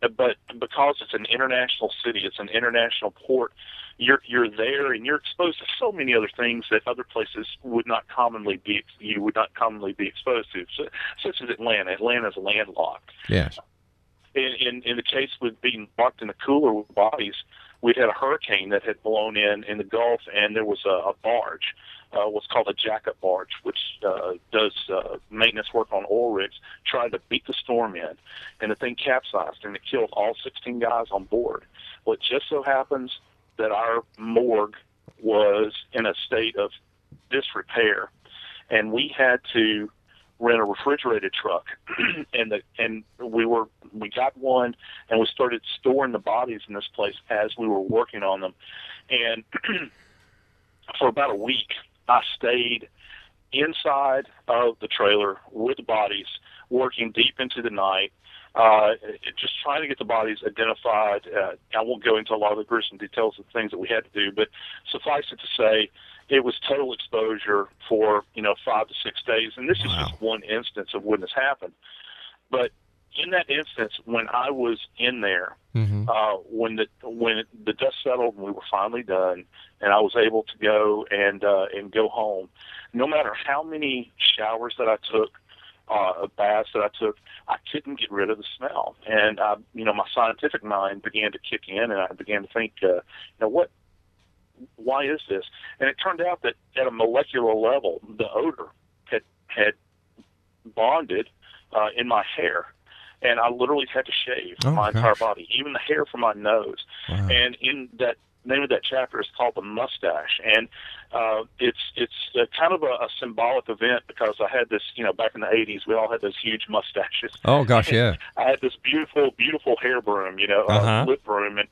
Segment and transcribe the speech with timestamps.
[0.00, 3.52] but because it's an international city, it's an international port.
[3.98, 7.86] You're you're there and you're exposed to so many other things that other places would
[7.86, 10.84] not commonly be you would not commonly be exposed to, so,
[11.22, 11.92] such as Atlanta.
[11.92, 13.10] Atlanta's landlocked.
[13.28, 13.58] Yes.
[14.34, 17.34] In, in in the case with being locked in a cooler with bodies,
[17.82, 21.10] we'd had a hurricane that had blown in in the Gulf, and there was a,
[21.10, 21.74] a barge,
[22.12, 26.56] uh, what's called a jackup barge, which uh, does uh, maintenance work on oil rigs,
[26.84, 28.16] tried to beat the storm in,
[28.60, 31.64] and the thing capsized, and it killed all 16 guys on board.
[32.04, 33.18] Well, it just so happens
[33.56, 34.76] that our morgue
[35.22, 36.70] was in a state of
[37.30, 38.10] disrepair,
[38.70, 39.90] and we had to
[40.40, 41.66] rent a refrigerated truck
[42.34, 44.74] and the and we were we got one
[45.08, 48.54] and we started storing the bodies in this place as we were working on them
[49.10, 49.44] and
[50.98, 51.74] for about a week
[52.08, 52.88] I stayed
[53.52, 56.26] inside of the trailer with the bodies
[56.70, 58.12] working deep into the night
[58.54, 58.94] uh,
[59.38, 61.22] just trying to get the bodies identified.
[61.28, 63.78] Uh, I won't go into a lot of the gruesome details of the things that
[63.78, 64.48] we had to do, but
[64.90, 65.90] suffice it to say,
[66.30, 70.20] it was total exposure for you know five to six days, and this is just
[70.20, 71.72] one instance of when this happened.
[72.50, 72.70] But
[73.16, 76.08] in that instance, when I was in there, Mm-hmm.
[76.08, 79.44] uh, when the when the dust settled and we were finally done,
[79.80, 82.48] and I was able to go and uh, and go home,
[82.92, 85.30] no matter how many showers that I took,
[85.86, 88.96] uh, baths that I took, I couldn't get rid of the smell.
[89.06, 92.48] And I, you know, my scientific mind began to kick in, and I began to
[92.48, 93.02] think, uh, you
[93.40, 93.70] know, what,
[94.76, 95.44] why is this?
[95.78, 98.68] And it turned out that at a molecular level, the odor
[99.04, 99.74] had had
[100.74, 101.28] bonded
[101.72, 102.66] uh, in my hair.
[103.22, 104.96] And I literally had to shave Oh, my gosh.
[104.96, 106.78] entire body, even the hair from my nose.
[107.08, 107.28] Wow.
[107.30, 110.66] And in that name of that chapter is called the mustache, and
[111.12, 115.04] uh, it's it's a, kind of a, a symbolic event because I had this, you
[115.04, 117.32] know, back in the '80s, we all had those huge mustaches.
[117.44, 118.16] Oh gosh, yeah.
[118.38, 120.88] I had this beautiful, beautiful hair broom, you know, Uh-huh.
[120.88, 121.68] uh, lip broom, and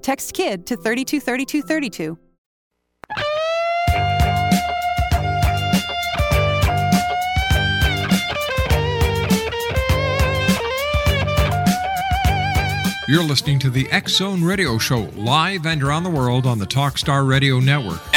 [0.00, 2.18] Text KID to 323232.
[13.08, 16.64] You're listening to the X Zone Radio Show live and around the world on the
[16.66, 18.00] Talkstar Radio Network,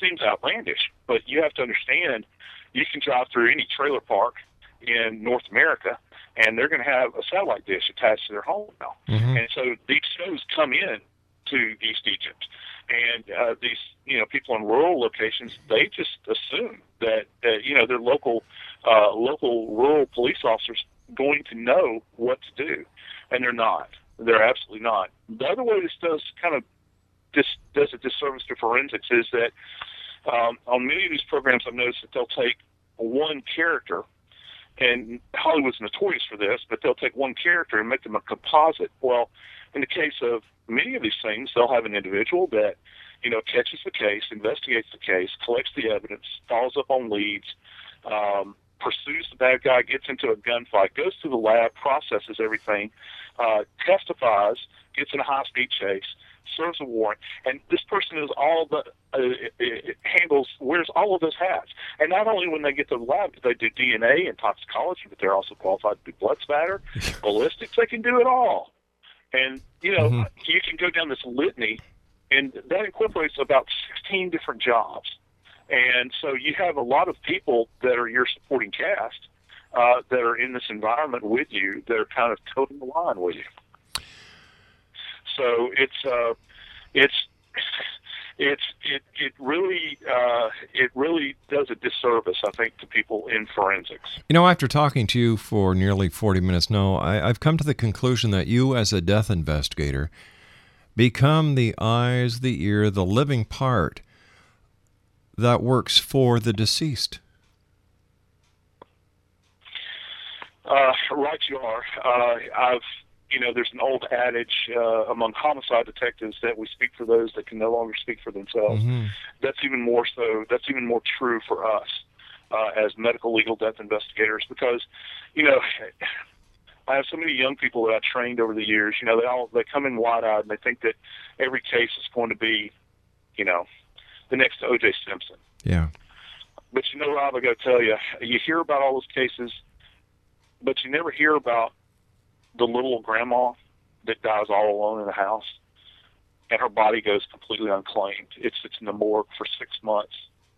[0.00, 0.90] seems outlandish.
[1.06, 2.26] But you have to understand,
[2.72, 4.34] you can drive through any trailer park
[4.82, 5.98] in North America,
[6.36, 8.94] and they're going to have a satellite dish attached to their home now.
[9.08, 9.38] Mhm.
[9.38, 11.00] And so these shows come in
[11.46, 12.48] to East Egypt,
[12.88, 17.74] and uh, these you know people in rural locations they just assume that uh, you
[17.74, 18.42] know their local
[18.86, 22.84] uh, local rural police officers going to know what to do,
[23.30, 23.90] and they're not.
[24.18, 25.10] They're absolutely not.
[25.28, 26.62] The other way this does kind of
[27.34, 29.50] this does a disservice to forensics is that
[30.30, 32.56] um, on many of these programs I've noticed that they'll take
[32.96, 34.04] one character
[34.78, 38.90] and Hollywood's notorious for this, but they'll take one character and make them a composite.
[39.00, 39.30] Well,
[39.74, 42.74] in the case of many of these things, they'll have an individual that,
[43.22, 47.46] you know, catches the case, investigates the case, collects the evidence, follows up on leads,
[48.04, 52.90] um, pursues the bad guy, gets into a gunfight, goes to the lab, processes everything,
[53.38, 54.56] uh, testifies,
[54.94, 56.04] gets in a high-speed chase,
[56.56, 61.14] serves a warrant, and this person is all the uh, it, it handles wears all
[61.14, 61.70] of those hats.
[61.98, 65.02] And not only when they get to the lab do they do DNA and toxicology,
[65.08, 66.82] but they're also qualified to do blood spatter,
[67.22, 67.72] ballistics.
[67.76, 68.72] They can do it all.
[69.32, 70.26] And you know, Mhm.
[70.46, 71.78] you can go down this litany,
[72.30, 73.66] and that incorporates about
[74.02, 75.08] 16 different jobs.
[75.70, 79.28] And so you have a lot of people that are your supporting cast
[79.72, 83.20] uh, that are in this environment with you that are kind of toting the line
[83.20, 84.02] with you.
[85.36, 86.34] So it's uh,
[86.92, 87.14] it's
[88.38, 93.46] it's it it really uh, it really does a disservice, I think, to people in
[93.54, 94.18] forensics.
[94.28, 97.64] You know, after talking to you for nearly 40 minutes now, I, I've come to
[97.64, 100.10] the conclusion that you, as a death investigator,
[100.94, 104.02] become the eyes, the ear, the living part
[105.36, 107.20] that works for the deceased.
[110.64, 111.82] Uh, right, you are.
[112.02, 112.80] Uh, I've,
[113.30, 117.32] you know, there's an old adage uh, among homicide detectives that we speak for those
[117.36, 118.82] that can no longer speak for themselves.
[118.82, 119.08] Mhm.
[119.42, 120.44] That's even more so.
[120.48, 121.88] That's even more true for us
[122.50, 124.86] uh, as medicolegal death investigators because,
[125.34, 125.60] you know,
[126.88, 128.96] I have so many young people that I trained over the years.
[129.02, 130.94] You know, they all they come in wide-eyed and they think that
[131.38, 132.72] every case is going to be,
[133.36, 133.66] you know,
[134.34, 134.92] the next O.J.
[135.08, 135.36] Simpson.
[135.62, 135.88] Yeah.
[136.72, 139.52] But you know, Rob, I got to tell you, you hear about all those cases,
[140.60, 141.72] but you never hear about
[142.58, 143.52] the little grandma
[144.06, 145.44] that dies all alone in the house,
[146.50, 148.26] and her body goes completely unclaimed.
[148.36, 150.14] It sits in the morgue for six months.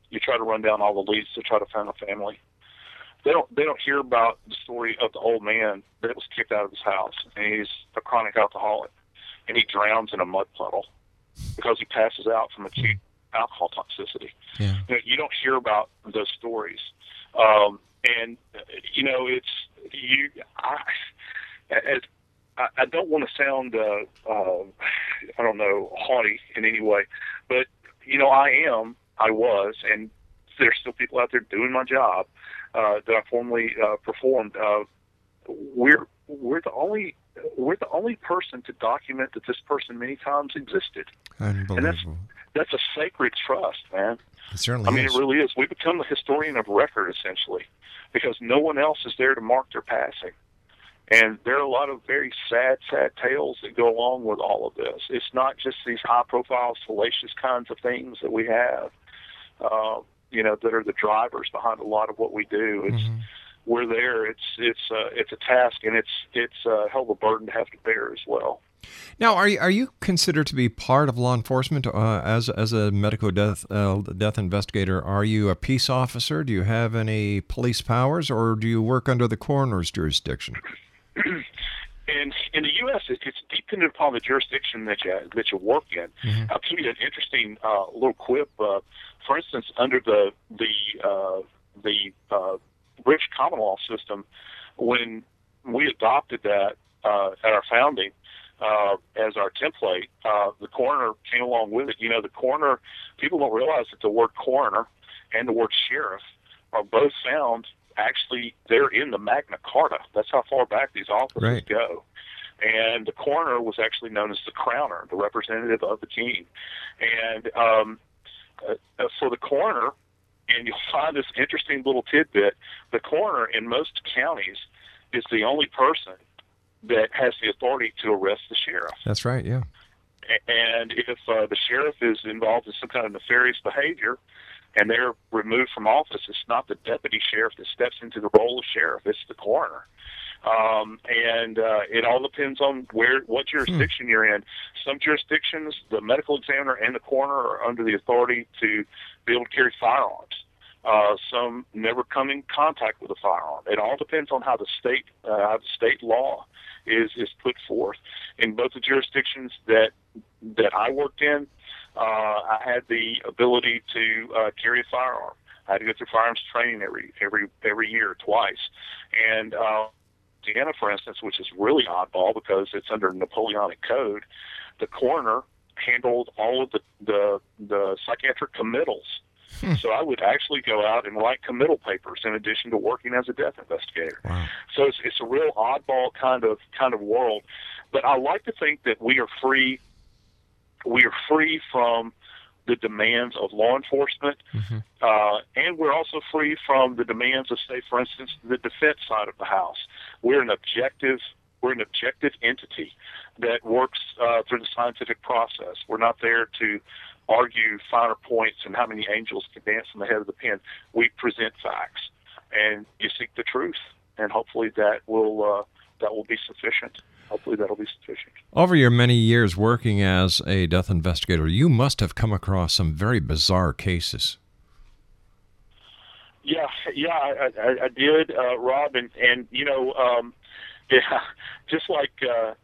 [0.08, 2.38] You try to run down all the leads to try to find a family.
[3.24, 3.54] They don't.
[3.54, 6.70] They don't hear about the story of the old man that was kicked out of
[6.70, 8.92] his house, and he's a chronic alcoholic,
[9.48, 10.86] and he drowns in a mud puddle
[11.56, 12.98] because he passes out from acute
[13.36, 14.30] alcohol toxicity.
[14.58, 14.74] Yeah.
[14.88, 16.80] You, know, you don't hear about those stories,
[17.38, 17.78] um,
[18.18, 18.36] and
[18.94, 19.46] you know it's
[19.92, 20.30] you.
[20.58, 20.80] I,
[21.70, 22.00] as,
[22.58, 24.62] I, I don't want to sound, uh, uh,
[25.38, 27.02] I don't know, haughty in any way,
[27.48, 27.66] but
[28.04, 30.10] you know I am, I was, and
[30.58, 32.26] there's still people out there doing my job
[32.74, 34.56] uh, that I formerly uh, performed.
[34.56, 34.84] Uh,
[35.48, 37.14] we're we're the only
[37.56, 41.06] we're the only person to document that this person many times existed.
[41.38, 42.18] And that's Unbelievable.
[42.56, 44.18] That's a sacred trust, man.
[44.52, 45.14] It certainly I mean, is.
[45.14, 45.50] it really is.
[45.56, 47.64] We become the historian of record essentially,
[48.12, 50.32] because no one else is there to mark their passing.
[51.08, 54.66] And there are a lot of very sad, sad tales that go along with all
[54.66, 55.02] of this.
[55.08, 58.90] It's not just these high-profile, salacious kinds of things that we have,
[59.60, 60.00] uh,
[60.32, 62.82] you know, that are the drivers behind a lot of what we do.
[62.86, 63.20] It's Mm-hmm.
[63.66, 64.26] we're there.
[64.26, 67.52] It's it's uh, it's a task, and it's it's a hell of a burden to
[67.52, 68.60] have to bear as well.
[69.18, 72.72] Now, are you, are you considered to be part of law enforcement uh, as as
[72.72, 75.02] a medical death uh, death investigator?
[75.02, 76.44] Are you a peace officer?
[76.44, 80.54] Do you have any police powers, or do you work under the coroner's jurisdiction?
[82.08, 86.08] And in the U.S., it's dependent upon the jurisdiction that you that you work in.
[86.22, 86.50] Mhm.
[86.52, 88.48] I'll give you an interesting uh, little quip.
[88.60, 88.78] Uh,
[89.26, 90.72] for instance, under the the
[91.02, 91.40] uh,
[91.82, 92.58] the uh,
[93.02, 94.24] British common law system,
[94.76, 95.24] when
[95.64, 98.12] we adopted that uh, at our founding
[98.60, 100.08] uh, as our template.
[100.24, 101.96] Uh, the coroner came along with it.
[101.98, 102.80] You know, the coroner,
[103.18, 104.86] people don't realize that the word coroner
[105.32, 106.22] and the word sheriff
[106.72, 109.98] are both found actually they're in the Magna Carta.
[110.14, 111.66] That's how far back these offices Right.
[111.66, 112.02] go.
[112.62, 116.46] And the coroner was actually known as the crowner, the representative of the king.
[117.00, 117.98] And um,
[118.66, 119.90] uh, uh, for the coroner,
[120.48, 122.54] and you'll find this interesting little tidbit:
[122.92, 124.56] the coroner in most counties
[125.12, 126.14] is the only person
[126.88, 128.94] that has the authority to arrest the sheriff.
[129.04, 129.44] That's right.
[129.44, 129.62] Yeah.
[130.48, 134.18] And if uh, the sheriff is involved in some kind of nefarious behavior
[134.78, 138.58] and they're removed from office, it's not the deputy sheriff that steps into the role
[138.58, 139.86] of sheriff, it's the coroner.
[140.44, 144.44] Um, and uh, it all depends on where what jurisdiction you're in.
[144.84, 148.84] Some jurisdictions, the medical examiner and the coroner are under the authority to
[149.24, 150.44] be able to carry firearms.
[150.86, 153.64] Uh, some never come in contact with a firearm.
[153.66, 156.46] It all depends on how the state uh, how the state law
[156.86, 157.96] is is put forth.
[158.38, 159.90] In both the jurisdictions that
[160.56, 161.46] that I worked in,
[161.96, 165.34] uh, I had the ability to uh, carry a firearm.
[165.66, 168.70] I had to go through firearms training every every every year, twice,
[169.28, 169.88] and uh,
[170.46, 174.24] Louisiana, for instance, which is really oddball because it's under Napoleonic code,
[174.80, 175.42] the coroner
[175.74, 179.04] handled all of the the, the psychiatric committals.
[179.76, 183.28] So I would actually go out and write committal papers in addition to working as
[183.28, 184.18] a death investigator.
[184.74, 187.42] So it's, it's a real oddball kind of kind of world.
[187.92, 189.80] But I like to think that we are free.
[190.84, 192.12] We are free from
[192.66, 194.38] the demands of law enforcement,
[195.00, 199.28] uh, and we're also free from the demands of, say, for instance, the defense side
[199.28, 199.76] of the house.
[200.22, 201.20] We're an objective.
[201.62, 202.92] We're an objective entity
[203.38, 205.76] that works uh, through the scientific process.
[205.88, 206.80] We're not there to
[207.28, 210.60] argue finer points and how many angels can dance on the head of the pen.
[210.92, 212.02] We present facts,
[212.52, 213.76] and you seek the truth,
[214.18, 215.62] and hopefully that will uh,
[216.00, 217.02] that will be sufficient.
[217.28, 218.32] Hopefully that'll be sufficient.
[218.52, 222.94] Over your many years working as a death investigator, you must have come across some
[222.94, 224.38] very bizarre cases.
[226.44, 230.32] Yeah, yeah, I, I, I did, uh, Rob, and and you know, um,
[230.90, 231.20] yeah,
[231.68, 232.54] just like uh,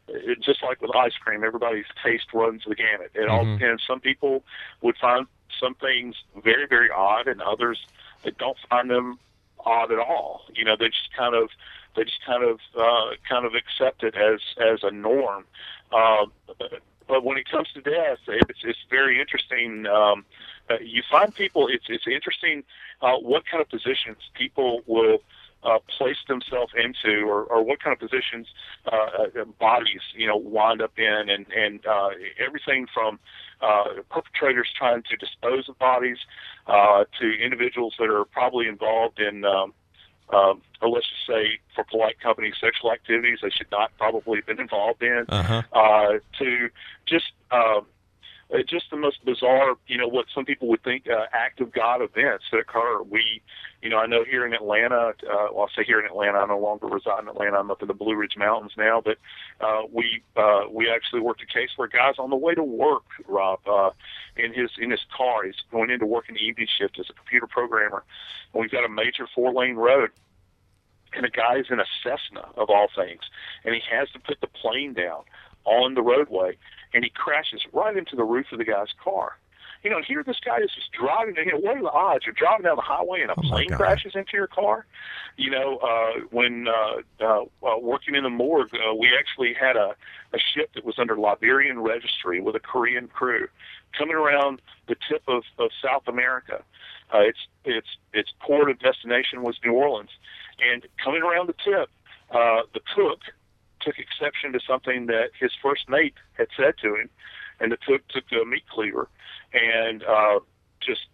[0.40, 3.10] just like with ice cream, everybody's taste runs the gamut.
[3.14, 3.58] It all Mhm.
[3.58, 3.82] depends.
[3.86, 4.44] Some people
[4.80, 5.26] would find
[5.58, 7.78] some things very, very odd, and others
[8.24, 9.18] that don't find them
[9.64, 10.42] odd at all.
[10.54, 11.50] You know, they just kind of
[11.96, 15.44] they just kind of uh, kind of accept it as as a norm.
[15.92, 16.32] Um,
[17.08, 19.86] but when it comes to death, it's it's very interesting.
[19.86, 20.24] Um,
[20.70, 21.66] uh, you find people.
[21.68, 22.62] It's it's interesting
[23.02, 25.18] uh, what kind of positions people will
[25.64, 28.48] uh, place themselves into, or, or what kind of positions
[28.90, 32.10] uh, uh, bodies you know wind up in, and and uh,
[32.44, 33.18] everything from
[33.60, 36.18] uh, perpetrators trying to dispose of bodies
[36.66, 39.44] uh, to individuals that are probably involved in.
[39.44, 39.72] Um,
[40.32, 44.46] um, or let's just say, for polite company, sexual activities they should not probably have
[44.46, 45.62] been involved in Uh-huh.
[45.72, 46.70] uh, to
[47.06, 47.84] just um,
[48.52, 51.72] uh, just the most bizarre, you know, what some people would think uh, act of
[51.72, 53.02] God events that occur.
[53.02, 53.42] We,
[53.80, 56.46] you know, I know here in Atlanta, uh, well, I say here in Atlanta, I
[56.46, 57.58] no longer reside in Atlanta.
[57.58, 59.18] I'm up in the Blue Ridge Mountains now, but
[59.60, 63.04] uh, we uh, we actually worked a case where guy's on the way to work,
[63.26, 63.90] Rob, uh,
[64.36, 65.44] in his in his car.
[65.44, 68.04] He's going into work in the evening shift as a computer programmer,
[68.52, 70.10] and we've got a major four lane road
[71.14, 73.20] and a guy's in a Cessna of all things,
[73.64, 75.24] and he has to put the plane down
[75.64, 76.56] on the roadway,
[76.94, 79.38] and he crashes right into the roof of the guy's car.
[79.82, 81.34] You know, here this guy is just driving.
[81.36, 82.24] You know, what are the odds?
[82.24, 84.86] You're driving down the highway and a plane crashes into your car.
[85.36, 89.76] You know, uh, when uh, uh, uh, working in the morgue, uh, we actually had
[89.76, 89.96] a,
[90.32, 93.48] a ship that was under Liberian registry with a Korean crew
[93.98, 96.62] coming around the tip of, of South America.
[97.12, 100.10] Uh, its its its port of destination was New Orleans,
[100.64, 101.90] and coming around the tip,
[102.30, 103.20] uh, the cook
[103.82, 107.10] took exception to something that his first mate had said to him,
[107.60, 109.08] and the cook took a meat cleaver
[109.52, 110.40] and uh,
[110.80, 111.06] just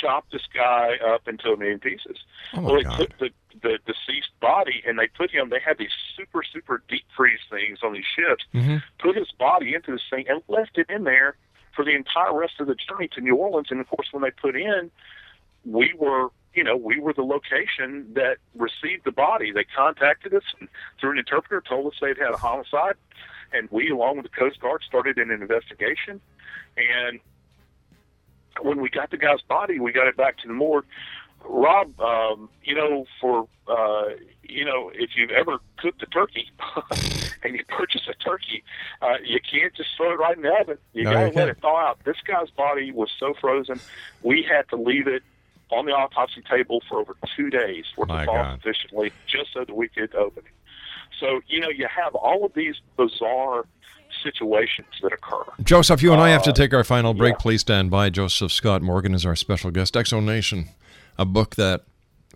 [0.00, 2.16] chopped this guy up into a million pieces.
[2.54, 2.98] Oh, well, they God.
[2.98, 3.30] took the
[3.62, 5.48] the deceased body and they put him.
[5.48, 8.44] They had these super super deep freeze things on these ships.
[8.52, 8.78] Mm-hmm.
[8.98, 11.36] Put his body into this thing and left it in there
[11.74, 13.68] for the entire rest of the journey to New Orleans.
[13.70, 14.90] And of course, when they put in,
[15.64, 19.52] we were you know we were the location that received the body.
[19.52, 20.68] They contacted us and
[21.00, 22.94] through an interpreter told us they'd had a homicide,
[23.52, 26.20] and we along with the Coast Guard started an investigation.
[26.76, 27.20] And
[28.60, 30.86] when we got the guy's body, we got it back to the morgue.
[31.46, 34.04] Rob, um, you know, for uh,
[34.42, 36.50] you know, if you've ever cooked a turkey
[37.42, 38.62] and you purchase a turkey,
[39.02, 40.78] uh, you can't just throw it right in the oven.
[40.92, 41.98] You No, gotta you let it thaw out.
[42.04, 43.80] This guy's body was so frozen,
[44.22, 45.22] we had to leave it
[45.70, 49.74] on the autopsy table for over two days for My thaw sufficiently, just so that
[49.74, 50.52] we could open it.
[51.20, 53.64] So you know you have all of these bizarre
[54.22, 55.42] situations that occur.
[55.62, 57.38] Joseph, you and I have to Uh, take our final break.
[57.38, 58.10] Please stand by.
[58.10, 59.94] Joseph Scott Morgan is our special guest.
[59.94, 60.68] Exonation,
[61.18, 61.82] a book that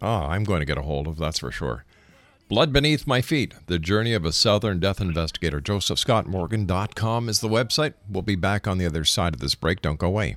[0.03, 1.85] oh, I'm going to get a hold of, that's for sure.
[2.49, 5.61] Blood Beneath My Feet, The Journey of a Southern Death Investigator.
[5.61, 7.95] JosephScottMorgan.com is the website.
[8.09, 9.83] We'll be back on the other side of this break.
[9.83, 10.37] Don't go away.